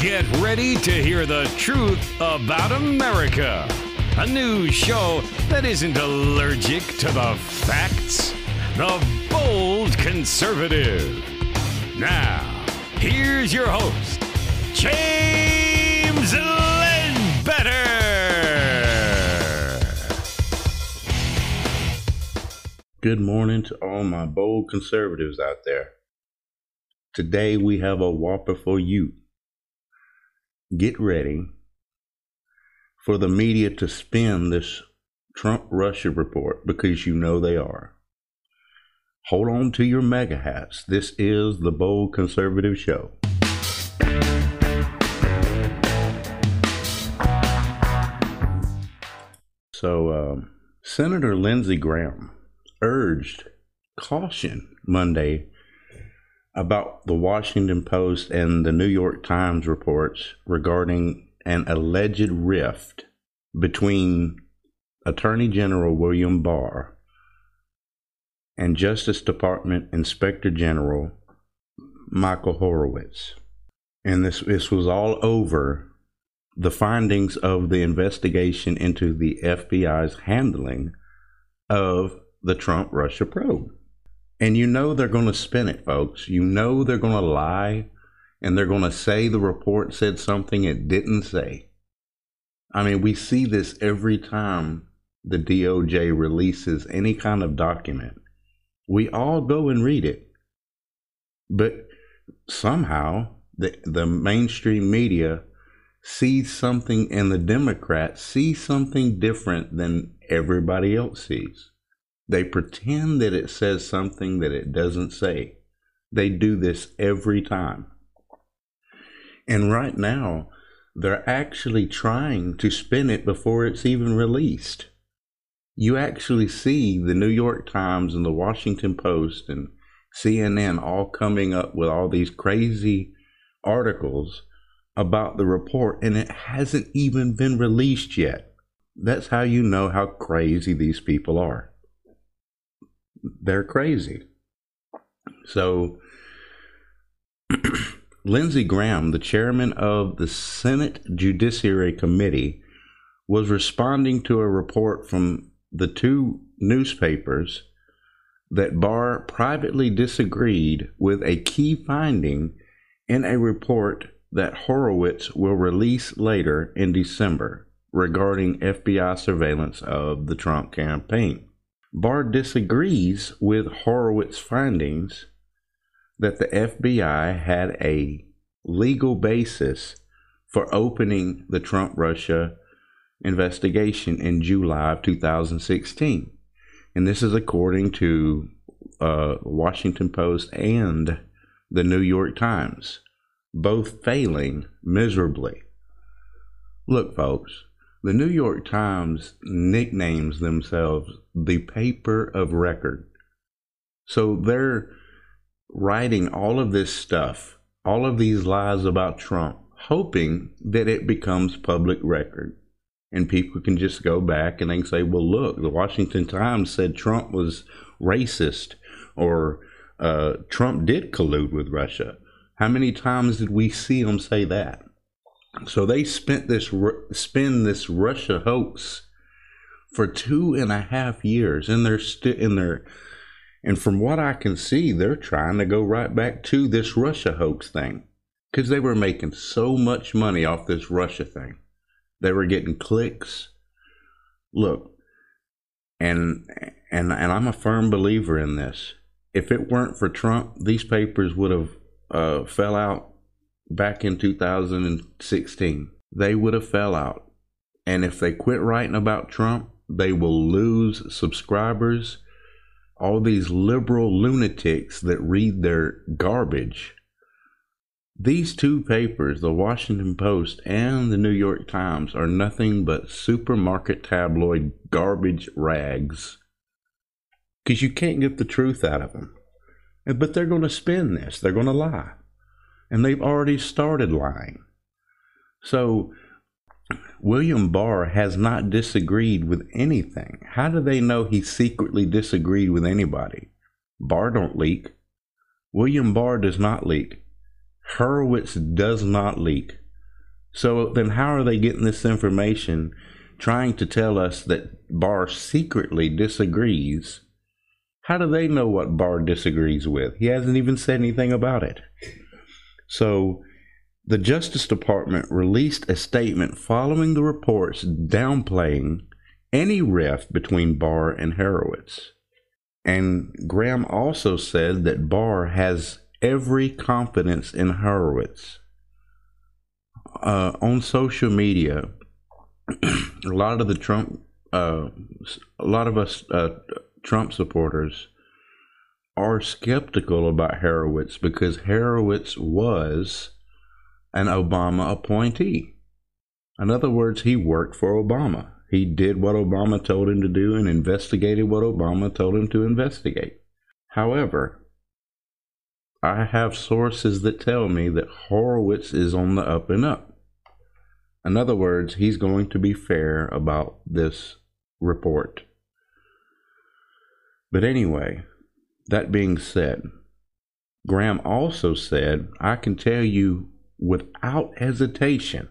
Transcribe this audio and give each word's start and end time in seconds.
Get 0.00 0.24
ready 0.38 0.76
to 0.76 0.90
hear 0.90 1.26
the 1.26 1.44
truth 1.58 2.14
about 2.22 2.72
America. 2.72 3.68
A 4.16 4.26
news 4.26 4.74
show 4.74 5.20
that 5.50 5.66
isn't 5.66 5.98
allergic 5.98 6.82
to 7.00 7.08
the 7.08 7.34
facts. 7.36 8.32
The 8.78 8.98
Bold 9.28 9.98
Conservative. 9.98 11.22
Now, 11.98 12.64
here's 12.94 13.52
your 13.52 13.66
host, 13.68 14.22
James 14.72 16.32
Ledbetter. 16.32 17.76
Good 23.02 23.20
morning 23.20 23.62
to 23.64 23.74
all 23.82 24.04
my 24.04 24.24
bold 24.24 24.70
conservatives 24.70 25.38
out 25.38 25.66
there. 25.66 25.90
Today 27.12 27.58
we 27.58 27.80
have 27.80 28.00
a 28.00 28.10
whopper 28.10 28.54
for 28.54 28.80
you 28.80 29.12
get 30.76 31.00
ready 31.00 31.46
for 33.04 33.18
the 33.18 33.28
media 33.28 33.70
to 33.70 33.88
spin 33.88 34.50
this 34.50 34.82
Trump 35.34 35.64
Russia 35.70 36.10
report 36.10 36.66
because 36.66 37.06
you 37.06 37.14
know 37.14 37.40
they 37.40 37.56
are. 37.56 37.94
Hold 39.26 39.48
on 39.48 39.72
to 39.72 39.84
your 39.84 40.02
MAGA 40.02 40.38
hats. 40.38 40.84
This 40.86 41.12
is 41.18 41.60
the 41.60 41.72
Bold 41.72 42.12
Conservative 42.12 42.78
Show. 42.78 43.10
So, 49.72 50.12
um, 50.12 50.50
Senator 50.82 51.34
Lindsey 51.34 51.76
Graham 51.76 52.32
urged 52.82 53.44
caution 53.98 54.76
Monday 54.86 55.46
about 56.54 57.06
the 57.06 57.14
Washington 57.14 57.84
Post 57.84 58.30
and 58.30 58.66
the 58.66 58.72
New 58.72 58.86
York 58.86 59.22
Times 59.22 59.66
reports 59.66 60.34
regarding 60.46 61.28
an 61.44 61.64
alleged 61.66 62.30
rift 62.30 63.06
between 63.58 64.36
Attorney 65.06 65.48
General 65.48 65.94
William 65.94 66.42
Barr 66.42 66.96
and 68.56 68.76
Justice 68.76 69.22
Department 69.22 69.88
Inspector 69.92 70.50
General 70.50 71.12
Michael 72.08 72.58
Horowitz. 72.58 73.34
And 74.04 74.24
this, 74.24 74.40
this 74.40 74.70
was 74.70 74.86
all 74.86 75.18
over 75.24 75.90
the 76.56 76.70
findings 76.70 77.36
of 77.38 77.70
the 77.70 77.82
investigation 77.82 78.76
into 78.76 79.14
the 79.14 79.38
FBI's 79.42 80.20
handling 80.20 80.92
of 81.70 82.20
the 82.42 82.54
Trump 82.54 82.88
Russia 82.92 83.24
probe. 83.24 83.70
And 84.40 84.56
you 84.56 84.66
know 84.66 84.94
they're 84.94 85.06
going 85.06 85.26
to 85.26 85.34
spin 85.34 85.68
it, 85.68 85.84
folks. 85.84 86.28
You 86.28 86.42
know 86.42 86.82
they're 86.82 86.96
going 86.96 87.12
to 87.12 87.20
lie 87.20 87.90
and 88.40 88.56
they're 88.56 88.66
going 88.66 88.82
to 88.82 88.90
say 88.90 89.28
the 89.28 89.38
report 89.38 89.94
said 89.94 90.18
something 90.18 90.64
it 90.64 90.88
didn't 90.88 91.24
say. 91.24 91.68
I 92.72 92.82
mean, 92.84 93.02
we 93.02 93.14
see 93.14 93.44
this 93.44 93.76
every 93.80 94.16
time 94.16 94.88
the 95.24 95.38
DOJ 95.38 96.16
releases 96.16 96.86
any 96.88 97.14
kind 97.14 97.42
of 97.42 97.56
document. 97.56 98.20
We 98.86 99.10
all 99.10 99.42
go 99.42 99.68
and 99.68 99.84
read 99.84 100.04
it. 100.04 100.28
But 101.50 101.88
somehow 102.48 103.28
the, 103.58 103.76
the 103.84 104.06
mainstream 104.06 104.90
media 104.90 105.42
sees 106.02 106.52
something 106.52 107.12
and 107.12 107.30
the 107.30 107.38
Democrats 107.38 108.22
see 108.22 108.54
something 108.54 109.18
different 109.18 109.76
than 109.76 110.14
everybody 110.30 110.96
else 110.96 111.26
sees. 111.26 111.70
They 112.30 112.44
pretend 112.44 113.20
that 113.22 113.32
it 113.32 113.50
says 113.50 113.84
something 113.84 114.38
that 114.38 114.52
it 114.52 114.70
doesn't 114.70 115.10
say. 115.10 115.56
They 116.12 116.28
do 116.28 116.54
this 116.54 116.94
every 116.96 117.42
time. 117.42 117.86
And 119.48 119.72
right 119.72 119.98
now, 119.98 120.48
they're 120.94 121.28
actually 121.28 121.88
trying 121.88 122.56
to 122.58 122.70
spin 122.70 123.10
it 123.10 123.24
before 123.24 123.66
it's 123.66 123.84
even 123.84 124.14
released. 124.14 124.90
You 125.74 125.96
actually 125.96 126.46
see 126.46 127.02
the 127.02 127.14
New 127.14 127.26
York 127.26 127.68
Times 127.68 128.14
and 128.14 128.24
the 128.24 128.30
Washington 128.30 128.94
Post 128.94 129.48
and 129.48 129.66
CNN 130.16 130.80
all 130.80 131.06
coming 131.06 131.52
up 131.52 131.74
with 131.74 131.88
all 131.88 132.08
these 132.08 132.30
crazy 132.30 133.12
articles 133.64 134.44
about 134.96 135.36
the 135.36 135.46
report, 135.46 135.98
and 136.04 136.16
it 136.16 136.30
hasn't 136.30 136.86
even 136.94 137.34
been 137.34 137.58
released 137.58 138.16
yet. 138.16 138.52
That's 138.94 139.28
how 139.28 139.42
you 139.42 139.64
know 139.64 139.88
how 139.88 140.06
crazy 140.06 140.74
these 140.74 141.00
people 141.00 141.36
are 141.36 141.69
they're 143.22 143.64
crazy. 143.64 144.24
So, 145.46 145.98
Lindsey 148.24 148.64
Graham, 148.64 149.10
the 149.10 149.18
chairman 149.18 149.72
of 149.74 150.16
the 150.16 150.26
Senate 150.28 151.00
Judiciary 151.14 151.92
Committee, 151.92 152.62
was 153.26 153.48
responding 153.48 154.22
to 154.22 154.40
a 154.40 154.48
report 154.48 155.08
from 155.08 155.50
the 155.72 155.86
two 155.86 156.40
newspapers 156.58 157.62
that 158.50 158.80
Barr 158.80 159.20
privately 159.20 159.90
disagreed 159.90 160.88
with 160.98 161.22
a 161.22 161.36
key 161.36 161.76
finding 161.86 162.54
in 163.06 163.24
a 163.24 163.38
report 163.38 164.08
that 164.32 164.54
Horowitz 164.54 165.32
will 165.32 165.54
release 165.54 166.16
later 166.16 166.72
in 166.76 166.92
December 166.92 167.68
regarding 167.92 168.58
FBI 168.60 169.18
surveillance 169.18 169.82
of 169.82 170.26
the 170.26 170.34
Trump 170.34 170.72
campaign. 170.72 171.49
Barr 171.92 172.22
disagrees 172.24 173.32
with 173.40 173.66
Horowitz's 173.66 174.38
findings 174.38 175.26
that 176.18 176.38
the 176.38 176.46
FBI 176.46 177.42
had 177.42 177.76
a 177.80 178.24
legal 178.64 179.16
basis 179.16 179.96
for 180.46 180.72
opening 180.74 181.46
the 181.48 181.60
Trump 181.60 181.94
Russia 181.96 182.56
investigation 183.22 184.20
in 184.20 184.42
July 184.42 184.92
of 184.92 185.02
2016. 185.02 186.30
And 186.94 187.06
this 187.06 187.22
is 187.22 187.34
according 187.34 187.92
to 187.92 188.48
uh, 189.00 189.36
Washington 189.42 190.10
Post 190.10 190.52
and 190.52 191.18
the 191.70 191.84
New 191.84 192.00
York 192.00 192.36
Times, 192.36 193.00
both 193.54 194.04
failing 194.04 194.66
miserably. 194.82 195.62
Look, 196.86 197.14
folks, 197.14 197.64
the 198.02 198.12
New 198.12 198.28
York 198.28 198.64
Times 198.64 199.34
nicknames 199.42 200.40
themselves 200.40 201.10
the 201.34 201.58
paper 201.58 202.24
of 202.24 202.52
record. 202.52 203.10
So 204.06 204.36
they're 204.36 204.90
writing 205.72 206.28
all 206.28 206.58
of 206.58 206.72
this 206.72 206.94
stuff, 206.94 207.58
all 207.84 208.06
of 208.06 208.18
these 208.18 208.44
lies 208.44 208.84
about 208.84 209.18
Trump, 209.18 209.58
hoping 209.88 210.50
that 210.64 210.88
it 210.88 211.06
becomes 211.06 211.56
public 211.56 211.98
record. 212.02 212.56
And 213.12 213.28
people 213.28 213.60
can 213.60 213.76
just 213.76 214.02
go 214.02 214.20
back 214.20 214.60
and 214.60 214.70
they 214.70 214.78
can 214.78 214.86
say, 214.86 215.02
well, 215.02 215.28
look, 215.28 215.60
the 215.60 215.68
Washington 215.68 216.26
Times 216.26 216.72
said 216.72 216.94
Trump 216.94 217.32
was 217.32 217.64
racist 218.00 218.76
or 219.16 219.60
uh, 219.98 220.34
Trump 220.48 220.86
did 220.86 221.12
collude 221.12 221.52
with 221.52 221.68
Russia. 221.68 222.16
How 222.54 222.68
many 222.68 222.92
times 222.92 223.38
did 223.38 223.50
we 223.50 223.68
see 223.68 224.02
them 224.02 224.18
say 224.18 224.44
that? 224.44 224.82
So 225.66 225.84
they 225.84 226.04
spent 226.04 226.48
this 226.48 226.72
spin 227.12 227.64
this 227.64 227.90
Russia 227.90 228.40
hoax 228.40 229.08
for 229.92 230.06
two 230.06 230.54
and 230.54 230.70
a 230.70 230.80
half 230.80 231.24
years, 231.24 231.68
and 231.68 231.84
they're 231.84 231.98
still 231.98 232.36
in 232.36 232.56
their. 232.56 232.84
And 233.62 233.78
from 233.78 234.00
what 234.00 234.18
I 234.18 234.32
can 234.32 234.56
see, 234.56 234.92
they're 234.92 235.16
trying 235.16 235.58
to 235.58 235.66
go 235.66 235.82
right 235.82 236.14
back 236.14 236.42
to 236.44 236.66
this 236.68 236.96
Russia 236.96 237.32
hoax 237.32 237.70
thing 237.70 238.04
because 238.50 238.68
they 238.68 238.80
were 238.80 238.94
making 238.94 239.32
so 239.32 239.76
much 239.76 240.14
money 240.14 240.44
off 240.44 240.66
this 240.66 240.90
Russia 240.90 241.24
thing. 241.24 241.58
They 242.20 242.32
were 242.32 242.46
getting 242.46 242.76
clicks. 242.76 243.50
Look, 244.52 244.92
and 245.98 246.46
and 246.90 247.12
and 247.12 247.32
I'm 247.32 247.48
a 247.48 247.52
firm 247.52 247.90
believer 247.90 248.38
in 248.38 248.56
this. 248.56 248.94
If 249.34 249.52
it 249.52 249.70
weren't 249.70 249.98
for 249.98 250.08
Trump, 250.08 250.56
these 250.60 250.84
papers 250.84 251.34
would 251.34 251.50
have 251.50 251.70
uh, 252.10 252.44
fell 252.44 252.74
out 252.74 253.09
back 253.70 254.04
in 254.04 254.18
2016. 254.18 255.90
They 256.14 256.34
would 256.34 256.54
have 256.54 256.68
fell 256.68 256.94
out. 256.94 257.30
And 257.86 258.04
if 258.04 258.20
they 258.20 258.32
quit 258.32 258.60
writing 258.60 258.96
about 258.96 259.30
Trump, 259.30 259.70
they 259.88 260.12
will 260.12 260.46
lose 260.46 261.14
subscribers. 261.14 262.18
All 262.96 263.20
these 263.20 263.50
liberal 263.50 264.20
lunatics 264.20 265.00
that 265.00 265.20
read 265.20 265.62
their 265.62 266.02
garbage. 266.16 266.94
These 268.18 268.54
two 268.54 268.82
papers, 268.82 269.40
the 269.40 269.52
Washington 269.52 270.14
Post 270.14 270.60
and 270.66 271.10
the 271.10 271.16
New 271.16 271.30
York 271.30 271.66
Times, 271.66 272.14
are 272.14 272.26
nothing 272.26 272.84
but 272.84 273.10
supermarket 273.10 274.04
tabloid 274.04 274.72
garbage 274.90 275.48
rags. 275.56 276.36
Because 277.64 277.80
you 277.80 277.90
can't 277.90 278.20
get 278.20 278.36
the 278.36 278.44
truth 278.44 278.84
out 278.84 279.00
of 279.00 279.12
them. 279.12 279.34
But 280.04 280.34
they're 280.34 280.44
going 280.44 280.62
to 280.62 280.70
spin 280.70 281.14
this, 281.14 281.40
they're 281.40 281.52
going 281.52 281.66
to 281.66 281.72
lie 281.72 282.12
and 282.90 283.04
they've 283.04 283.22
already 283.22 283.58
started 283.58 284.12
lying. 284.12 284.64
So, 285.62 286.12
William 287.20 287.68
Barr 287.68 288.06
has 288.06 288.36
not 288.36 288.70
disagreed 288.70 289.44
with 289.44 289.68
anything. 289.72 290.40
How 290.54 290.68
do 290.68 290.80
they 290.80 291.00
know 291.00 291.24
he 291.24 291.42
secretly 291.42 292.06
disagreed 292.06 292.70
with 292.70 292.84
anybody? 292.84 293.48
Barr 294.00 294.30
don't 294.30 294.58
leak. 294.58 294.88
William 295.72 296.12
Barr 296.12 296.38
does 296.38 296.58
not 296.58 296.86
leak. 296.86 297.22
Horowitz 297.96 298.54
does 298.54 299.04
not 299.04 299.38
leak. 299.38 299.78
So 300.52 300.92
then, 300.92 301.10
how 301.10 301.34
are 301.36 301.44
they 301.44 301.58
getting 301.58 301.84
this 301.84 302.04
information, 302.04 302.92
trying 303.38 303.74
to 303.74 303.86
tell 303.86 304.18
us 304.18 304.42
that 304.44 304.88
Barr 304.90 305.28
secretly 305.28 306.08
disagrees? 306.08 307.20
How 308.02 308.18
do 308.18 308.28
they 308.28 308.48
know 308.48 308.66
what 308.66 308.96
Barr 308.96 309.20
disagrees 309.20 309.86
with? 309.86 310.16
He 310.16 310.26
hasn't 310.26 310.56
even 310.56 310.76
said 310.76 311.00
anything 311.00 311.32
about 311.32 311.62
it. 311.62 311.80
So, 312.90 313.44
the 314.04 314.18
Justice 314.18 314.66
Department 314.66 315.30
released 315.30 315.88
a 315.88 315.94
statement 315.94 316.58
following 316.58 317.14
the 317.14 317.22
reports 317.22 317.84
downplaying 317.84 319.02
any 319.52 319.80
rift 319.80 320.32
between 320.32 320.76
Barr 320.76 321.10
and 321.10 321.34
Horowitz. 321.34 322.10
And 322.84 323.32
Graham 323.46 323.84
also 323.84 324.36
said 324.36 324.82
that 324.84 325.08
Barr 325.08 325.46
has 325.46 326.00
every 326.20 326.68
confidence 326.68 327.54
in 327.54 327.74
Horowitz. 327.74 328.58
Uh, 330.20 330.56
on 330.60 330.82
social 330.82 331.30
media, 331.30 331.90
a 332.82 332.88
lot 333.26 333.60
of 333.60 333.68
the 333.68 333.76
Trump, 333.76 334.20
uh, 334.52 334.88
a 335.60 335.64
lot 335.64 335.86
of 335.86 335.96
us 335.96 336.24
uh, 336.32 336.56
Trump 337.04 337.32
supporters 337.32 338.08
are 339.20 339.40
skeptical 339.40 340.28
about 340.28 340.60
Horowitz 340.60 341.18
because 341.18 341.58
Horowitz 341.58 342.38
was 342.38 343.30
an 344.14 344.26
Obama 344.26 344.90
appointee. 344.90 345.76
In 346.58 346.70
other 346.70 346.90
words, 346.90 347.22
he 347.22 347.36
worked 347.36 347.76
for 347.76 347.92
Obama. 347.92 348.52
He 348.70 348.84
did 348.84 349.20
what 349.20 349.34
Obama 349.34 349.82
told 349.84 350.08
him 350.08 350.22
to 350.22 350.28
do 350.28 350.54
and 350.54 350.68
investigated 350.68 351.44
what 351.44 351.62
Obama 351.62 352.14
told 352.14 352.34
him 352.34 352.48
to 352.48 352.64
investigate. 352.64 353.40
However, 353.88 354.66
I 356.02 356.24
have 356.24 356.56
sources 356.56 357.20
that 357.22 357.40
tell 357.40 357.68
me 357.68 357.88
that 357.90 358.08
Horowitz 358.28 358.94
is 358.94 359.14
on 359.14 359.34
the 359.34 359.42
up 359.42 359.68
and 359.68 359.84
up. 359.84 360.16
In 361.26 361.36
other 361.36 361.54
words, 361.54 361.96
he's 361.96 362.16
going 362.16 362.48
to 362.50 362.58
be 362.58 362.72
fair 362.72 363.26
about 363.26 363.80
this 363.84 364.36
report. 364.80 365.42
But 367.52 367.64
anyway, 367.64 368.22
that 368.90 369.12
being 369.12 369.38
said, 369.38 369.82
Graham 370.86 371.20
also 371.24 371.74
said, 371.74 372.28
I 372.40 372.56
can 372.56 372.76
tell 372.76 373.02
you 373.02 373.48
without 373.78 374.58
hesitation 374.58 375.48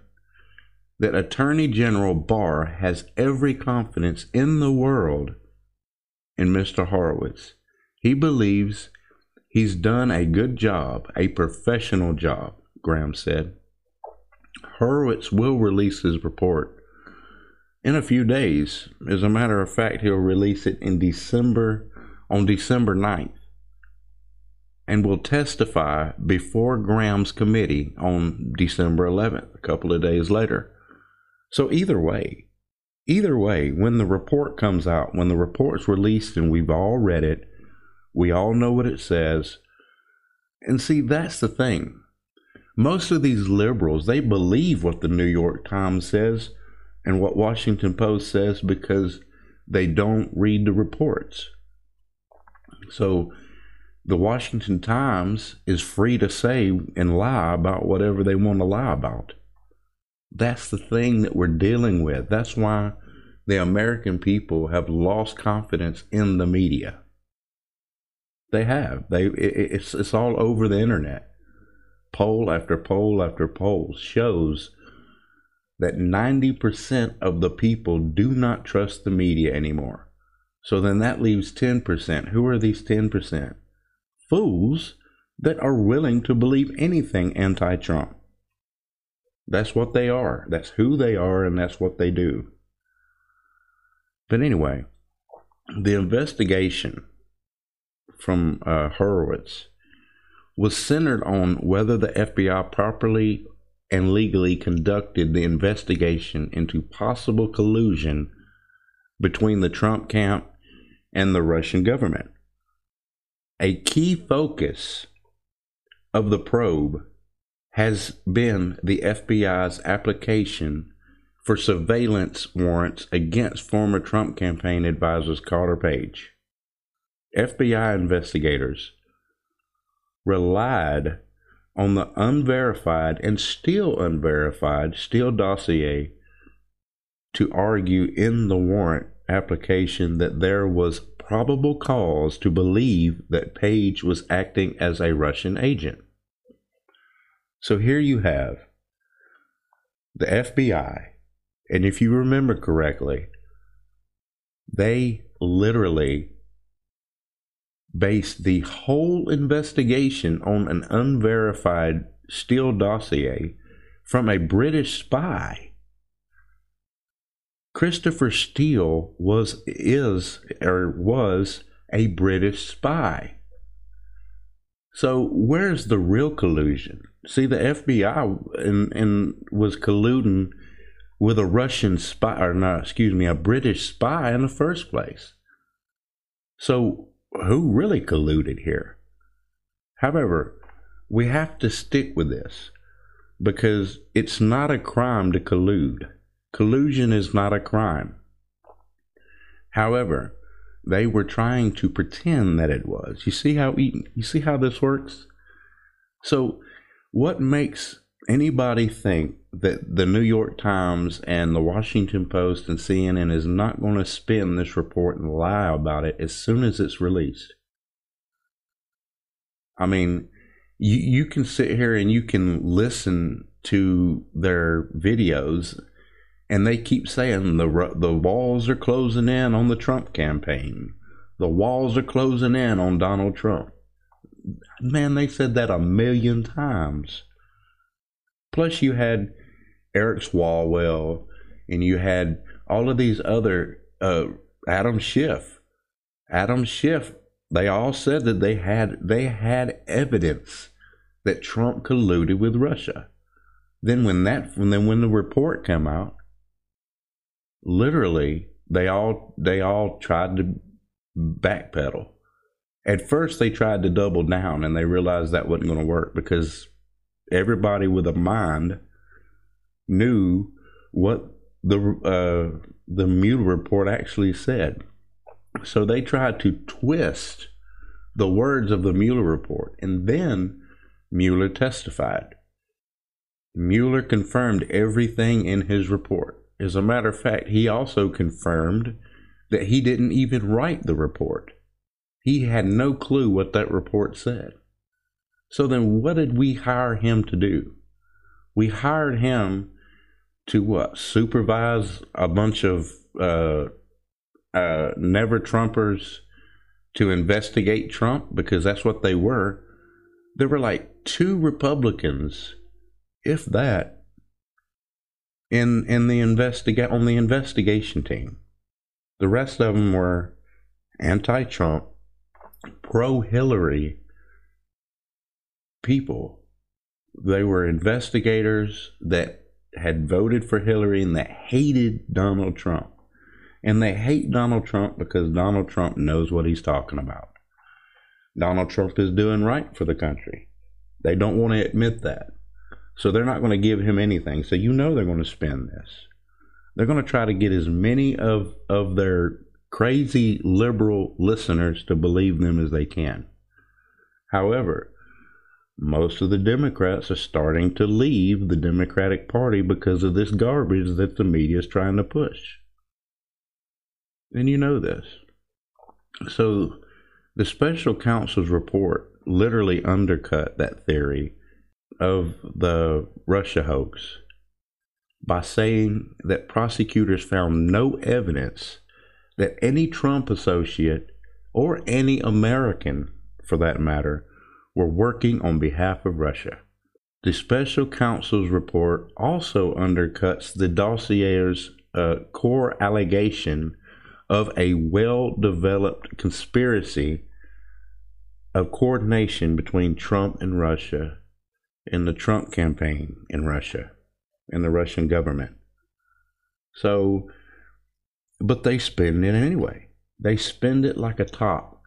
that 0.99 1.15
Attorney 1.15 1.67
General 1.67 2.13
Barr 2.13 2.65
has 2.65 3.05
every 3.15 3.53
confidence 3.53 4.25
in 4.33 4.59
the 4.59 4.71
world 4.71 5.35
in 6.37 6.49
Mr. 6.49 6.87
Horowitz. 6.87 7.53
He 8.01 8.13
believes 8.13 8.89
he's 9.47 9.75
done 9.75 10.11
a 10.11 10.25
good 10.25 10.57
job, 10.57 11.11
a 11.15 11.29
professional 11.29 12.13
job, 12.13 12.55
Graham 12.81 13.13
said. 13.13 13.55
Horowitz 14.79 15.31
will 15.31 15.57
release 15.57 16.01
his 16.01 16.23
report 16.23 16.83
in 17.83 17.95
a 17.95 18.01
few 18.01 18.23
days. 18.23 18.89
As 19.09 19.23
a 19.23 19.29
matter 19.29 19.61
of 19.61 19.73
fact, 19.73 20.01
he'll 20.01 20.15
release 20.15 20.65
it 20.65 20.77
in 20.81 20.99
December 20.99 21.89
on 22.29 22.45
December 22.45 22.95
9th 22.95 23.33
and 24.87 25.05
will 25.05 25.19
testify 25.19 26.11
before 26.25 26.77
Graham's 26.77 27.31
committee 27.31 27.93
on 27.99 28.53
December 28.57 29.07
11th, 29.07 29.53
a 29.53 29.59
couple 29.59 29.93
of 29.93 30.01
days 30.01 30.31
later. 30.31 30.71
So 31.51 31.71
either 31.71 31.99
way, 31.99 32.47
either 33.07 33.37
way, 33.37 33.71
when 33.71 33.99
the 33.99 34.05
report 34.05 34.57
comes 34.57 34.87
out, 34.87 35.13
when 35.13 35.27
the 35.27 35.37
report's 35.37 35.87
released 35.87 36.37
and 36.37 36.49
we've 36.49 36.71
all 36.71 36.97
read 36.97 37.23
it, 37.23 37.47
we 38.13 38.31
all 38.31 38.55
know 38.55 38.71
what 38.71 38.87
it 38.87 38.99
says. 38.99 39.59
And 40.63 40.81
see, 40.81 41.01
that's 41.01 41.39
the 41.39 41.47
thing. 41.47 41.99
Most 42.75 43.11
of 43.11 43.21
these 43.21 43.47
liberals, 43.47 44.07
they 44.07 44.19
believe 44.19 44.83
what 44.83 45.01
the 45.01 45.07
New 45.07 45.25
York 45.25 45.67
Times 45.67 46.07
says 46.07 46.49
and 47.05 47.19
what 47.19 47.37
Washington 47.37 47.93
Post 47.93 48.31
says 48.31 48.61
because 48.61 49.19
they 49.67 49.85
don't 49.85 50.31
read 50.33 50.65
the 50.65 50.73
reports. 50.73 51.49
So 52.89 53.33
the 54.05 54.17
Washington 54.17 54.79
Times 54.79 55.57
is 55.65 55.81
free 55.81 56.17
to 56.17 56.29
say 56.29 56.71
and 56.95 57.17
lie 57.17 57.53
about 57.53 57.85
whatever 57.85 58.23
they 58.23 58.35
want 58.35 58.59
to 58.59 58.65
lie 58.65 58.93
about. 58.93 59.33
That's 60.31 60.69
the 60.69 60.77
thing 60.77 61.21
that 61.23 61.35
we're 61.35 61.47
dealing 61.47 62.03
with. 62.03 62.29
That's 62.29 62.55
why 62.55 62.93
the 63.45 63.57
American 63.57 64.19
people 64.19 64.67
have 64.67 64.89
lost 64.89 65.37
confidence 65.37 66.03
in 66.11 66.37
the 66.37 66.45
media. 66.45 66.99
They 68.51 68.63
have. 68.63 69.05
They 69.09 69.25
it's 69.25 69.93
it's 69.93 70.13
all 70.13 70.41
over 70.41 70.67
the 70.67 70.79
internet. 70.79 71.29
Poll 72.11 72.51
after 72.51 72.77
poll 72.77 73.23
after 73.23 73.47
poll 73.47 73.95
shows 73.97 74.71
that 75.77 75.95
90% 75.95 77.15
of 77.21 77.39
the 77.41 77.49
people 77.49 77.99
do 77.99 78.31
not 78.31 78.65
trust 78.65 79.03
the 79.03 79.11
media 79.11 79.53
anymore. 79.53 80.08
So 80.69 80.79
then 80.79 80.99
that 80.99 81.19
leaves 81.19 81.51
10%. 81.51 82.29
Who 82.29 82.45
are 82.45 82.59
these 82.59 82.83
10%? 82.83 83.55
Fools 84.29 84.93
that 85.39 85.59
are 85.61 85.73
willing 85.73 86.21
to 86.21 86.35
believe 86.35 86.69
anything 86.77 87.35
anti 87.35 87.75
Trump. 87.77 88.15
That's 89.47 89.73
what 89.73 89.93
they 89.95 90.09
are. 90.09 90.45
That's 90.47 90.69
who 90.69 90.95
they 90.95 91.15
are, 91.15 91.43
and 91.43 91.57
that's 91.57 91.79
what 91.79 91.97
they 91.97 92.11
do. 92.11 92.51
But 94.29 94.43
anyway, 94.43 94.85
the 95.81 95.95
investigation 95.95 97.03
from 98.19 98.61
uh, 98.63 98.89
Horowitz 98.89 99.69
was 100.55 100.77
centered 100.77 101.23
on 101.23 101.55
whether 101.55 101.97
the 101.97 102.09
FBI 102.09 102.71
properly 102.71 103.47
and 103.89 104.13
legally 104.13 104.55
conducted 104.55 105.33
the 105.33 105.43
investigation 105.43 106.47
into 106.53 106.83
possible 106.83 107.47
collusion 107.47 108.29
between 109.19 109.61
the 109.61 109.69
Trump 109.69 110.07
camp 110.09 110.45
and 111.13 111.33
the 111.33 111.41
Russian 111.41 111.83
government. 111.83 112.31
A 113.59 113.75
key 113.75 114.15
focus 114.15 115.07
of 116.13 116.29
the 116.29 116.39
probe 116.39 117.03
has 117.71 118.11
been 118.31 118.79
the 118.83 118.99
FBI's 118.99 119.79
application 119.85 120.91
for 121.43 121.57
surveillance 121.57 122.53
warrants 122.55 123.07
against 123.11 123.69
former 123.69 123.99
Trump 123.99 124.37
campaign 124.37 124.85
advisors 124.85 125.39
Carter 125.39 125.77
Page. 125.77 126.31
FBI 127.37 127.95
investigators 127.95 128.93
relied 130.25 131.19
on 131.75 131.95
the 131.95 132.11
unverified 132.15 133.19
and 133.23 133.39
still 133.39 133.99
unverified 133.99 134.95
Steele 134.95 135.31
dossier 135.31 136.11
to 137.33 137.51
argue 137.51 138.11
in 138.15 138.47
the 138.47 138.57
warrant 138.57 139.07
application 139.29 140.17
that 140.17 140.39
there 140.39 140.67
was 140.67 140.99
probable 140.99 141.75
cause 141.75 142.37
to 142.39 142.49
believe 142.49 143.21
that 143.29 143.55
Page 143.55 144.03
was 144.03 144.23
acting 144.29 144.75
as 144.79 144.99
a 144.99 145.13
Russian 145.13 145.57
agent. 145.57 145.99
So 147.59 147.77
here 147.77 147.99
you 147.99 148.19
have 148.19 148.57
the 150.15 150.25
FBI, 150.25 151.07
and 151.69 151.85
if 151.85 152.01
you 152.01 152.11
remember 152.11 152.55
correctly, 152.55 153.27
they 154.71 155.23
literally 155.39 156.29
based 157.95 158.43
the 158.43 158.61
whole 158.61 159.29
investigation 159.29 160.41
on 160.43 160.67
an 160.67 160.85
unverified 160.89 162.05
Steele 162.29 162.71
dossier 162.71 163.55
from 164.03 164.29
a 164.29 164.37
British 164.37 164.99
spy. 164.99 165.68
Christopher 167.79 168.29
Steele 168.29 169.13
was 169.17 169.63
is 169.65 170.41
or 170.61 170.91
was 170.97 171.63
a 171.93 172.07
British 172.07 172.67
spy. 172.67 173.35
So 174.91 175.29
where's 175.31 175.85
the 175.85 175.97
real 175.97 176.29
collusion? 176.29 177.03
See, 177.25 177.45
the 177.45 177.55
FBI 177.55 178.59
and, 178.59 178.93
and 178.93 179.47
was 179.49 179.77
colluding 179.77 180.49
with 181.19 181.39
a 181.39 181.45
Russian 181.45 181.97
spy, 181.97 182.41
or 182.41 182.53
no, 182.53 182.75
excuse 182.75 183.13
me, 183.13 183.25
a 183.25 183.33
British 183.33 183.87
spy 183.87 184.33
in 184.33 184.41
the 184.41 184.49
first 184.49 184.89
place. 184.89 185.35
So 186.57 187.07
who 187.31 187.71
really 187.71 188.01
colluded 188.01 188.65
here? 188.65 188.97
However, 189.99 190.59
we 191.07 191.27
have 191.27 191.57
to 191.59 191.69
stick 191.69 192.11
with 192.13 192.29
this 192.29 192.71
because 193.41 193.99
it's 194.13 194.41
not 194.41 194.69
a 194.69 194.77
crime 194.77 195.31
to 195.31 195.39
collude. 195.39 196.09
Collusion 196.51 197.13
is 197.13 197.33
not 197.33 197.53
a 197.53 197.59
crime. 197.59 198.15
However, 199.71 200.35
they 200.85 201.05
were 201.05 201.23
trying 201.23 201.73
to 201.73 201.89
pretend 201.89 202.59
that 202.59 202.69
it 202.69 202.87
was. 202.87 203.23
You 203.25 203.31
see 203.31 203.55
how 203.55 203.75
you 203.77 204.23
see 204.23 204.39
how 204.41 204.57
this 204.57 204.81
works? 204.81 205.27
So, 206.23 206.59
what 207.11 207.39
makes 207.39 207.99
anybody 208.27 208.87
think 208.87 209.35
that 209.53 209.95
the 209.95 210.05
New 210.05 210.21
York 210.21 210.57
Times 210.57 211.21
and 211.21 211.55
the 211.55 211.61
Washington 211.61 212.27
Post 212.27 212.67
and 212.67 212.77
CNN 212.77 213.31
is 213.31 213.45
not 213.45 213.81
going 213.81 213.95
to 213.95 214.05
spin 214.05 214.55
this 214.55 214.75
report 214.75 215.17
and 215.17 215.31
lie 215.31 215.67
about 215.67 216.05
it 216.05 216.15
as 216.19 216.33
soon 216.33 216.63
as 216.63 216.79
it's 216.79 217.01
released? 217.01 217.53
I 219.77 219.85
mean, 219.85 220.27
you, 220.77 220.97
you 220.97 221.25
can 221.25 221.45
sit 221.45 221.71
here 221.71 221.95
and 221.95 222.11
you 222.11 222.23
can 222.23 222.59
listen 222.63 223.47
to 223.63 224.25
their 224.33 224.89
videos 224.95 225.79
and 226.49 226.65
they 226.65 226.77
keep 226.77 227.07
saying 227.07 227.57
the 227.57 227.93
the 227.95 228.13
walls 228.13 228.67
are 228.67 228.75
closing 228.75 229.29
in 229.29 229.53
on 229.53 229.67
the 229.67 229.75
Trump 229.75 230.13
campaign. 230.13 230.93
The 231.37 231.47
walls 231.47 231.97
are 231.97 232.03
closing 232.03 232.55
in 232.55 232.79
on 232.79 232.97
Donald 232.97 233.35
Trump. 233.35 233.71
Man, 234.81 235.15
they 235.15 235.27
said 235.27 235.53
that 235.55 235.69
a 235.69 235.79
million 235.79 236.43
times. 236.43 237.23
Plus, 238.51 238.81
you 238.81 238.93
had 238.93 239.33
Eric 239.93 240.21
Swalwell, 240.21 241.25
and 241.67 241.83
you 241.83 241.97
had 241.97 242.41
all 242.67 242.89
of 242.89 242.97
these 242.97 243.21
other 243.23 243.79
uh, 244.01 244.25
Adam 244.67 244.99
Schiff. 244.99 245.59
Adam 246.29 246.65
Schiff. 246.65 247.13
They 247.51 247.67
all 247.67 247.93
said 247.93 248.25
that 248.25 248.39
they 248.39 248.55
had 248.55 248.97
they 249.01 249.25
had 249.25 249.79
evidence 249.87 250.69
that 251.23 251.41
Trump 251.41 251.83
colluded 251.83 252.37
with 252.37 252.55
Russia. 252.55 253.07
Then 253.81 254.03
when 254.03 254.23
that 254.25 254.55
then 254.55 254.85
when 254.85 255.01
the 255.01 255.09
report 255.09 255.65
came 255.65 255.87
out, 255.87 256.15
literally 257.63 258.47
they 258.69 258.87
all 258.87 259.33
they 259.37 259.61
all 259.61 259.97
tried 259.99 260.37
to 260.37 260.55
backpedal. 261.17 262.09
At 262.85 263.07
first 263.07 263.39
they 263.39 263.49
tried 263.49 263.83
to 263.83 263.89
double 263.89 264.23
down 264.23 264.63
and 264.63 264.75
they 264.75 264.85
realized 264.85 265.31
that 265.31 265.47
wasn't 265.47 265.67
going 265.67 265.79
to 265.79 265.85
work 265.85 266.15
because 266.15 266.67
everybody 267.31 267.87
with 267.87 268.07
a 268.07 268.13
mind 268.13 268.79
knew 269.87 270.51
what 270.91 271.25
the 271.63 271.77
uh, 272.03 272.67
the 272.87 273.07
Mueller 273.07 273.43
report 273.43 273.87
actually 273.87 274.33
said. 274.33 274.83
So 275.63 275.83
they 275.83 276.01
tried 276.01 276.39
to 276.41 276.51
twist 276.67 277.49
the 278.15 278.29
words 278.29 278.71
of 278.71 278.83
the 278.83 278.93
Mueller 278.93 279.23
report, 279.23 279.75
and 279.79 280.07
then 280.07 280.61
Mueller 281.11 281.49
testified. 281.49 282.35
Mueller 283.55 284.01
confirmed 284.01 284.63
everything 284.69 285.45
in 285.45 285.67
his 285.67 285.89
report. 285.89 286.38
As 286.59 286.75
a 286.75 286.81
matter 286.81 287.09
of 287.09 287.19
fact, 287.19 287.47
he 287.47 287.67
also 287.67 288.09
confirmed 288.09 288.97
that 289.49 289.67
he 289.67 289.81
didn't 289.81 290.11
even 290.11 290.47
write 290.47 290.83
the 290.83 290.95
report. 290.95 291.51
He 292.21 292.45
had 292.45 292.65
no 292.65 292.93
clue 292.93 293.29
what 293.29 293.53
that 293.53 293.71
report 293.71 294.17
said. 294.17 294.53
So 295.49 295.65
then, 295.65 296.01
what 296.01 296.17
did 296.17 296.37
we 296.37 296.53
hire 296.53 296.95
him 296.95 297.23
to 297.25 297.35
do? 297.35 297.75
We 298.53 298.67
hired 298.67 299.19
him 299.19 299.71
to 300.47 300.61
what? 300.61 300.97
Supervise 300.97 302.01
a 302.13 302.27
bunch 302.27 302.63
of 302.63 302.91
uh, 303.19 303.65
uh, 304.53 304.91
never 304.97 305.39
Trumpers 305.39 306.17
to 306.95 307.09
investigate 307.09 307.91
Trump 307.91 308.35
because 308.35 308.63
that's 308.63 308.83
what 308.83 309.01
they 309.01 309.15
were. 309.15 309.63
There 310.35 310.47
were 310.47 310.59
like 310.59 311.03
two 311.05 311.37
Republicans, 311.37 312.55
if 313.23 313.45
that, 313.45 313.98
in 315.49 315.85
in 315.87 316.07
the 316.07 316.19
investigate 316.19 316.89
on 316.89 317.05
the 317.05 317.17
investigation 317.17 318.03
team. 318.03 318.37
The 319.19 319.27
rest 319.27 319.59
of 319.59 319.75
them 319.75 319.93
were 319.93 320.37
anti-Trump, 320.99 321.85
pro-Hillary 322.81 324.01
people. 325.83 326.39
They 327.21 327.43
were 327.43 327.67
investigators 327.67 328.91
that 329.01 329.43
had 329.75 330.07
voted 330.07 330.47
for 330.47 330.59
Hillary 330.59 331.03
and 331.03 331.15
that 331.15 331.29
hated 331.29 332.13
Donald 332.13 332.55
Trump. 332.55 332.91
And 333.63 333.83
they 333.83 333.93
hate 333.93 334.31
Donald 334.31 334.65
Trump 334.65 334.97
because 334.97 335.29
Donald 335.31 335.69
Trump 335.69 335.97
knows 335.97 336.31
what 336.31 336.45
he's 336.45 336.61
talking 336.61 336.99
about. 336.99 337.29
Donald 338.37 338.69
Trump 338.69 338.97
is 338.97 339.11
doing 339.11 339.43
right 339.43 339.75
for 339.75 339.83
the 339.83 339.95
country. 339.95 340.47
They 341.03 341.15
don't 341.15 341.37
want 341.37 341.53
to 341.53 341.65
admit 341.65 342.01
that. 342.03 342.27
So 342.99 343.11
they're 343.11 343.23
not 343.23 343.39
going 343.39 343.51
to 343.51 343.57
give 343.57 343.79
him 343.79 343.97
anything. 343.97 344.43
So 344.43 344.55
you 344.55 344.73
know 344.73 344.93
they're 344.93 345.05
going 345.05 345.23
to 345.23 345.25
spend 345.25 345.69
this. 345.69 345.89
They're 346.75 346.85
going 346.85 347.01
to 347.01 347.09
try 347.09 347.23
to 347.23 347.33
get 347.33 347.53
as 347.53 347.69
many 347.69 348.17
of, 348.17 348.53
of 348.67 348.97
their 348.97 349.39
crazy 349.71 350.41
liberal 350.43 351.15
listeners 351.17 351.85
to 351.85 351.95
believe 351.95 352.39
them 352.39 352.61
as 352.61 352.71
they 352.71 352.85
can. 352.85 353.25
However, 354.31 354.91
most 355.77 356.21
of 356.21 356.29
the 356.29 356.37
Democrats 356.37 357.09
are 357.09 357.15
starting 357.15 357.73
to 357.75 357.87
leave 357.87 358.49
the 358.49 358.57
Democratic 358.57 359.29
Party 359.29 359.61
because 359.61 360.03
of 360.03 360.13
this 360.13 360.31
garbage 360.31 360.97
that 360.97 361.15
the 361.15 361.23
media 361.23 361.59
is 361.59 361.67
trying 361.67 361.95
to 361.95 362.03
push. 362.03 362.57
And 364.33 364.49
you 364.49 364.57
know 364.57 364.77
this. 364.77 365.05
So 366.27 366.75
the 367.33 367.45
special 367.45 367.95
counsel's 367.95 368.49
report 368.49 369.13
literally 369.25 369.85
undercut 369.85 370.57
that 370.57 370.85
theory 370.85 371.35
of 371.99 372.35
the 372.55 373.07
Russia 373.25 373.63
hoax 373.63 374.17
by 375.25 375.41
saying 375.41 376.15
that 376.23 376.47
prosecutors 376.47 377.23
found 377.23 377.67
no 377.67 377.95
evidence 377.95 378.79
that 379.37 379.57
any 379.61 379.87
Trump 379.87 380.29
associate 380.29 381.07
or 381.53 381.81
any 381.87 382.19
American, 382.19 383.11
for 383.43 383.57
that 383.57 383.79
matter, 383.79 384.25
were 384.75 384.87
working 384.87 385.41
on 385.41 385.59
behalf 385.59 386.05
of 386.05 386.19
Russia. 386.19 386.59
The 387.23 387.33
special 387.33 387.85
counsel's 387.85 388.49
report 388.49 389.11
also 389.17 389.73
undercuts 389.75 390.53
the 390.53 390.69
dossier's 390.69 391.71
uh, 391.93 392.17
core 392.31 392.81
allegation 392.81 393.75
of 394.29 394.51
a 394.55 394.75
well 394.75 395.35
developed 395.35 396.17
conspiracy 396.17 397.25
of 398.53 398.71
coordination 398.71 399.55
between 399.55 399.95
Trump 399.95 400.41
and 400.41 400.59
Russia 400.59 401.17
in 401.91 402.05
the 402.05 402.13
Trump 402.13 402.51
campaign 402.51 403.25
in 403.29 403.45
Russia 403.45 403.91
and 404.49 404.63
the 404.63 404.69
Russian 404.69 405.07
government. 405.07 405.55
So, 406.73 407.29
but 408.39 408.63
they 408.63 408.79
spend 408.79 409.25
it 409.25 409.35
anyway. 409.35 409.87
They 410.19 410.37
spend 410.37 410.85
it 410.85 410.97
like 410.97 411.19
a 411.19 411.25
top. 411.25 411.81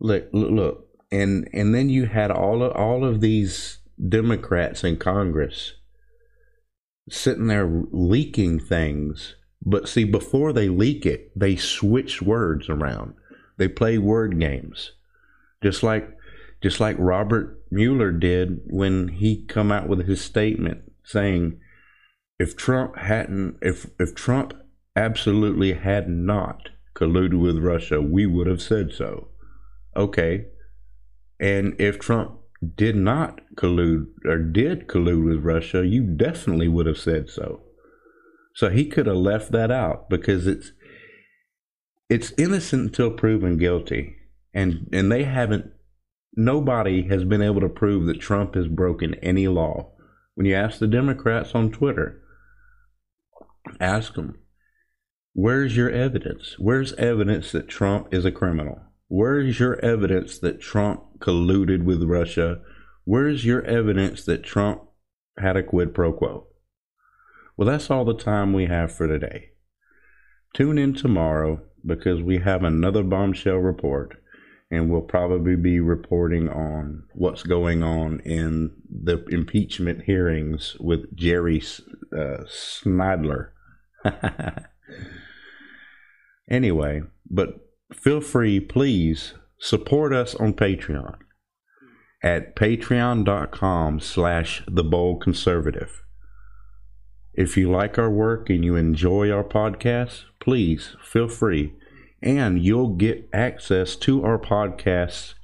Look, 0.00 0.28
look, 0.32 0.50
look, 0.50 0.88
and 1.10 1.48
and 1.52 1.74
then 1.74 1.88
you 1.88 2.06
had 2.06 2.30
all 2.30 2.62
of 2.62 2.72
all 2.72 3.04
of 3.04 3.20
these 3.20 3.78
Democrats 4.08 4.82
in 4.82 4.96
Congress 4.96 5.74
sitting 7.08 7.46
there 7.46 7.84
leaking 7.92 8.60
things. 8.60 9.36
But 9.64 9.88
see, 9.88 10.04
before 10.04 10.52
they 10.52 10.68
leak 10.68 11.06
it, 11.06 11.30
they 11.38 11.56
switch 11.56 12.20
words 12.20 12.68
around. 12.68 13.14
They 13.56 13.68
play 13.68 13.98
word 13.98 14.38
games, 14.38 14.92
just 15.62 15.82
like 15.82 16.13
just 16.64 16.80
like 16.80 16.96
Robert 16.98 17.62
Mueller 17.70 18.10
did 18.10 18.62
when 18.64 19.08
he 19.08 19.44
come 19.44 19.70
out 19.70 19.86
with 19.86 20.08
his 20.08 20.22
statement 20.22 20.80
saying 21.04 21.60
if 22.38 22.56
Trump 22.56 22.96
hadn't 22.96 23.58
if 23.60 23.90
if 24.00 24.14
Trump 24.14 24.54
absolutely 24.96 25.74
had 25.74 26.08
not 26.08 26.70
colluded 26.94 27.38
with 27.38 27.58
Russia, 27.58 28.00
we 28.00 28.24
would 28.24 28.46
have 28.46 28.62
said 28.62 28.92
so. 28.94 29.28
Okay. 29.94 30.46
And 31.38 31.78
if 31.78 31.98
Trump 31.98 32.38
did 32.74 32.96
not 32.96 33.42
collude 33.56 34.06
or 34.24 34.38
did 34.38 34.88
collude 34.88 35.26
with 35.26 35.44
Russia, 35.44 35.86
you 35.86 36.02
definitely 36.02 36.68
would 36.68 36.86
have 36.86 36.96
said 36.96 37.28
so. 37.28 37.60
So 38.54 38.70
he 38.70 38.86
could 38.86 39.04
have 39.04 39.16
left 39.16 39.52
that 39.52 39.70
out 39.70 40.08
because 40.08 40.46
it's 40.46 40.72
it's 42.08 42.32
innocent 42.38 42.84
until 42.84 43.10
proven 43.10 43.58
guilty. 43.58 44.16
And 44.54 44.88
and 44.94 45.12
they 45.12 45.24
haven't 45.24 45.73
nobody 46.36 47.08
has 47.08 47.24
been 47.24 47.42
able 47.42 47.60
to 47.60 47.68
prove 47.68 48.06
that 48.06 48.20
Trump 48.20 48.54
has 48.54 48.68
broken 48.68 49.14
any 49.16 49.48
law. 49.48 49.92
When 50.34 50.46
you 50.46 50.54
ask 50.54 50.78
the 50.78 50.86
Democrats 50.86 51.54
on 51.54 51.70
Twitter, 51.70 52.20
ask 53.80 54.14
them, 54.14 54.38
where's 55.32 55.76
your 55.76 55.90
evidence? 55.90 56.56
Where's 56.58 56.92
evidence 56.94 57.52
that 57.52 57.68
Trump 57.68 58.12
is 58.12 58.24
a 58.24 58.32
criminal? 58.32 58.80
Where's 59.08 59.60
your 59.60 59.78
evidence 59.84 60.38
that 60.38 60.60
Trump 60.60 61.20
colluded 61.20 61.84
with 61.84 62.02
Russia? 62.02 62.60
Where's 63.04 63.44
your 63.44 63.62
evidence 63.62 64.24
that 64.24 64.42
Trump 64.42 64.82
had 65.38 65.56
a 65.56 65.62
quid 65.62 65.94
pro 65.94 66.12
quo? 66.12 66.48
Well, 67.56 67.68
that's 67.68 67.90
all 67.90 68.04
the 68.04 68.16
time 68.16 68.52
we 68.52 68.66
have 68.66 68.92
for 68.92 69.06
today. 69.06 69.50
Tune 70.54 70.78
in 70.78 70.94
tomorrow 70.94 71.60
because 71.86 72.22
we 72.22 72.38
have 72.38 72.64
another 72.64 73.02
bombshell 73.02 73.56
report 73.56 74.16
and 74.74 74.90
we'll 74.90 75.02
probably 75.02 75.56
be 75.56 75.80
reporting 75.80 76.48
on 76.48 77.04
what's 77.12 77.42
going 77.42 77.82
on 77.82 78.20
in 78.20 78.72
the 78.90 79.24
impeachment 79.26 80.02
hearings 80.04 80.76
with 80.80 81.16
Jerry 81.16 81.62
uh, 82.12 82.44
Snidler. 82.46 83.50
anyway, 86.50 87.02
but 87.30 87.68
feel 87.92 88.20
free, 88.20 88.60
please 88.60 89.34
support 89.58 90.12
us 90.12 90.34
on 90.34 90.52
Patreon 90.54 91.16
at 92.22 92.56
patreon.com 92.56 94.00
slash 94.00 94.62
the 94.66 94.84
bold 94.84 95.22
conservative. 95.22 96.02
If 97.34 97.56
you 97.56 97.70
like 97.70 97.98
our 97.98 98.10
work 98.10 98.48
and 98.48 98.64
you 98.64 98.76
enjoy 98.76 99.30
our 99.30 99.44
podcast, 99.44 100.24
please 100.40 100.96
feel 101.02 101.28
free 101.28 101.74
and 102.24 102.60
you'll 102.64 102.96
get 102.96 103.28
access 103.32 103.94
to 103.96 104.24
our 104.24 104.38
podcasts 104.38 105.34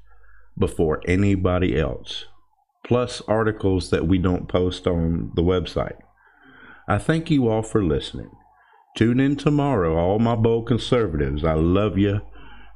before 0.59 1.01
anybody 1.07 1.79
else. 1.79 2.25
plus 2.85 3.23
articles 3.29 3.91
that 3.91 4.07
we 4.09 4.19
don't 4.19 4.49
post 4.49 4.87
on 4.87 5.31
the 5.37 5.43
website. 5.43 5.99
I 6.89 6.99
thank 6.99 7.31
you 7.31 7.49
all 7.49 7.63
for 7.63 7.85
listening. 7.85 8.31
Tune 8.97 9.21
in 9.21 9.37
tomorrow, 9.37 9.97
all 9.97 10.19
my 10.19 10.35
bold 10.35 10.67
conservatives. 10.67 11.45
I 11.45 11.55
love 11.55 11.99
you. 11.99 12.21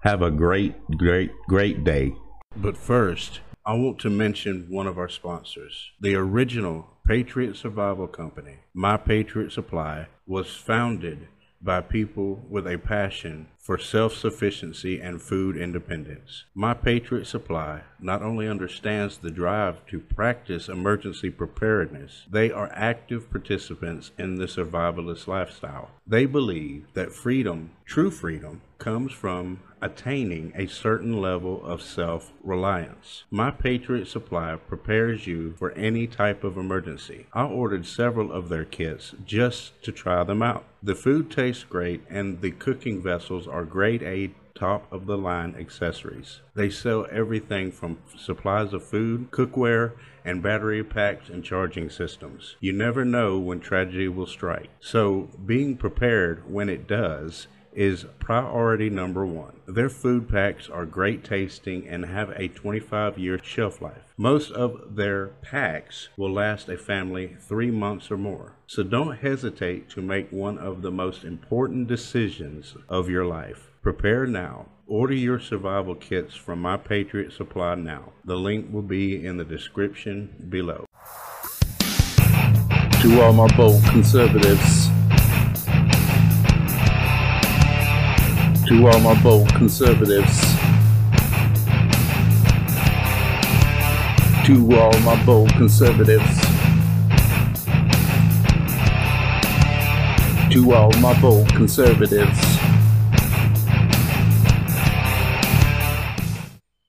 Have 0.02 0.22
a 0.22 0.30
great, 0.30 0.74
great, 0.96 1.32
great 1.48 1.82
day. 1.82 2.14
But 2.54 2.76
first, 2.76 3.40
I 3.66 3.74
want 3.74 3.98
to 4.00 4.10
mention 4.10 4.66
one 4.70 4.86
of 4.86 4.98
our 4.98 5.08
sponsors. 5.08 5.90
The 6.00 6.14
original 6.14 6.86
Patriot 7.06 7.56
Survival 7.56 8.06
Company, 8.06 8.58
My 8.72 8.96
Patriot 8.96 9.50
Supply, 9.50 10.06
was 10.26 10.54
founded 10.54 11.26
by 11.60 11.80
people 11.80 12.44
with 12.48 12.68
a 12.68 12.78
passion 12.78 13.48
for 13.64 13.78
self 13.78 14.14
sufficiency 14.14 15.00
and 15.00 15.22
food 15.22 15.56
independence. 15.56 16.44
My 16.54 16.74
Patriot 16.74 17.24
Supply 17.24 17.80
not 17.98 18.20
only 18.20 18.46
understands 18.46 19.16
the 19.16 19.30
drive 19.30 19.86
to 19.86 20.00
practice 20.00 20.68
emergency 20.68 21.30
preparedness, 21.30 22.26
they 22.30 22.50
are 22.50 22.70
active 22.74 23.30
participants 23.30 24.10
in 24.18 24.34
the 24.34 24.44
survivalist 24.44 25.26
lifestyle. 25.26 25.90
They 26.06 26.26
believe 26.26 26.84
that 26.92 27.14
freedom, 27.14 27.70
true 27.86 28.10
freedom, 28.10 28.60
comes 28.76 29.12
from 29.12 29.60
attaining 29.80 30.52
a 30.54 30.66
certain 30.66 31.20
level 31.20 31.64
of 31.64 31.80
self 31.80 32.32
reliance. 32.42 33.24
My 33.30 33.50
Patriot 33.50 34.08
Supply 34.08 34.56
prepares 34.56 35.26
you 35.26 35.54
for 35.58 35.72
any 35.72 36.06
type 36.06 36.44
of 36.44 36.58
emergency. 36.58 37.26
I 37.32 37.44
ordered 37.44 37.86
several 37.86 38.30
of 38.30 38.50
their 38.50 38.66
kits 38.66 39.14
just 39.24 39.82
to 39.84 39.92
try 39.92 40.22
them 40.24 40.42
out. 40.42 40.64
The 40.82 40.94
food 40.94 41.30
tastes 41.30 41.64
great 41.64 42.02
and 42.10 42.42
the 42.42 42.50
cooking 42.50 43.02
vessels 43.02 43.46
are 43.54 43.64
grade 43.64 44.02
A 44.02 44.34
top 44.54 44.92
of 44.92 45.06
the 45.06 45.16
line 45.16 45.54
accessories. 45.58 46.40
They 46.54 46.70
sell 46.70 47.06
everything 47.10 47.72
from 47.72 47.98
supplies 48.16 48.72
of 48.72 48.84
food, 48.84 49.30
cookware, 49.30 49.92
and 50.24 50.42
battery 50.42 50.82
packs 50.82 51.28
and 51.28 51.44
charging 51.44 51.90
systems. 51.90 52.56
You 52.60 52.72
never 52.72 53.04
know 53.04 53.38
when 53.38 53.60
tragedy 53.60 54.08
will 54.08 54.26
strike. 54.26 54.70
So, 54.80 55.28
being 55.44 55.76
prepared 55.76 56.50
when 56.50 56.68
it 56.68 56.86
does 56.86 57.46
is 57.74 58.06
priority 58.18 58.88
number 58.88 59.26
one. 59.26 59.60
Their 59.66 59.88
food 59.88 60.28
packs 60.28 60.68
are 60.68 60.86
great 60.86 61.24
tasting 61.24 61.88
and 61.88 62.06
have 62.06 62.30
a 62.30 62.48
25 62.48 63.18
year 63.18 63.40
shelf 63.42 63.80
life. 63.80 64.12
Most 64.16 64.52
of 64.52 64.96
their 64.96 65.28
packs 65.42 66.08
will 66.16 66.32
last 66.32 66.68
a 66.68 66.78
family 66.78 67.36
three 67.40 67.70
months 67.70 68.10
or 68.10 68.16
more. 68.16 68.56
So 68.66 68.82
don't 68.82 69.16
hesitate 69.16 69.88
to 69.90 70.02
make 70.02 70.30
one 70.30 70.58
of 70.58 70.82
the 70.82 70.90
most 70.90 71.24
important 71.24 71.88
decisions 71.88 72.74
of 72.88 73.08
your 73.08 73.26
life. 73.26 73.70
Prepare 73.82 74.26
now. 74.26 74.66
Order 74.86 75.14
your 75.14 75.40
survival 75.40 75.94
kits 75.94 76.34
from 76.34 76.60
My 76.60 76.76
Patriot 76.76 77.32
Supply 77.32 77.74
now. 77.74 78.12
The 78.24 78.36
link 78.36 78.72
will 78.72 78.82
be 78.82 79.24
in 79.24 79.38
the 79.38 79.44
description 79.44 80.46
below. 80.50 80.84
To 83.00 83.20
all 83.22 83.32
my 83.32 83.54
bold 83.56 83.82
conservatives, 83.84 84.88
to 88.74 88.88
all 88.88 88.98
my 88.98 89.22
bold 89.22 89.48
conservatives, 89.54 90.40
to 94.44 94.76
all 94.76 94.98
my 95.02 95.24
bold 95.24 95.48
conservatives, 95.50 96.40
to 100.52 100.74
all 100.74 100.90
my 101.00 101.20
bold 101.20 101.48
conservatives. 101.54 102.53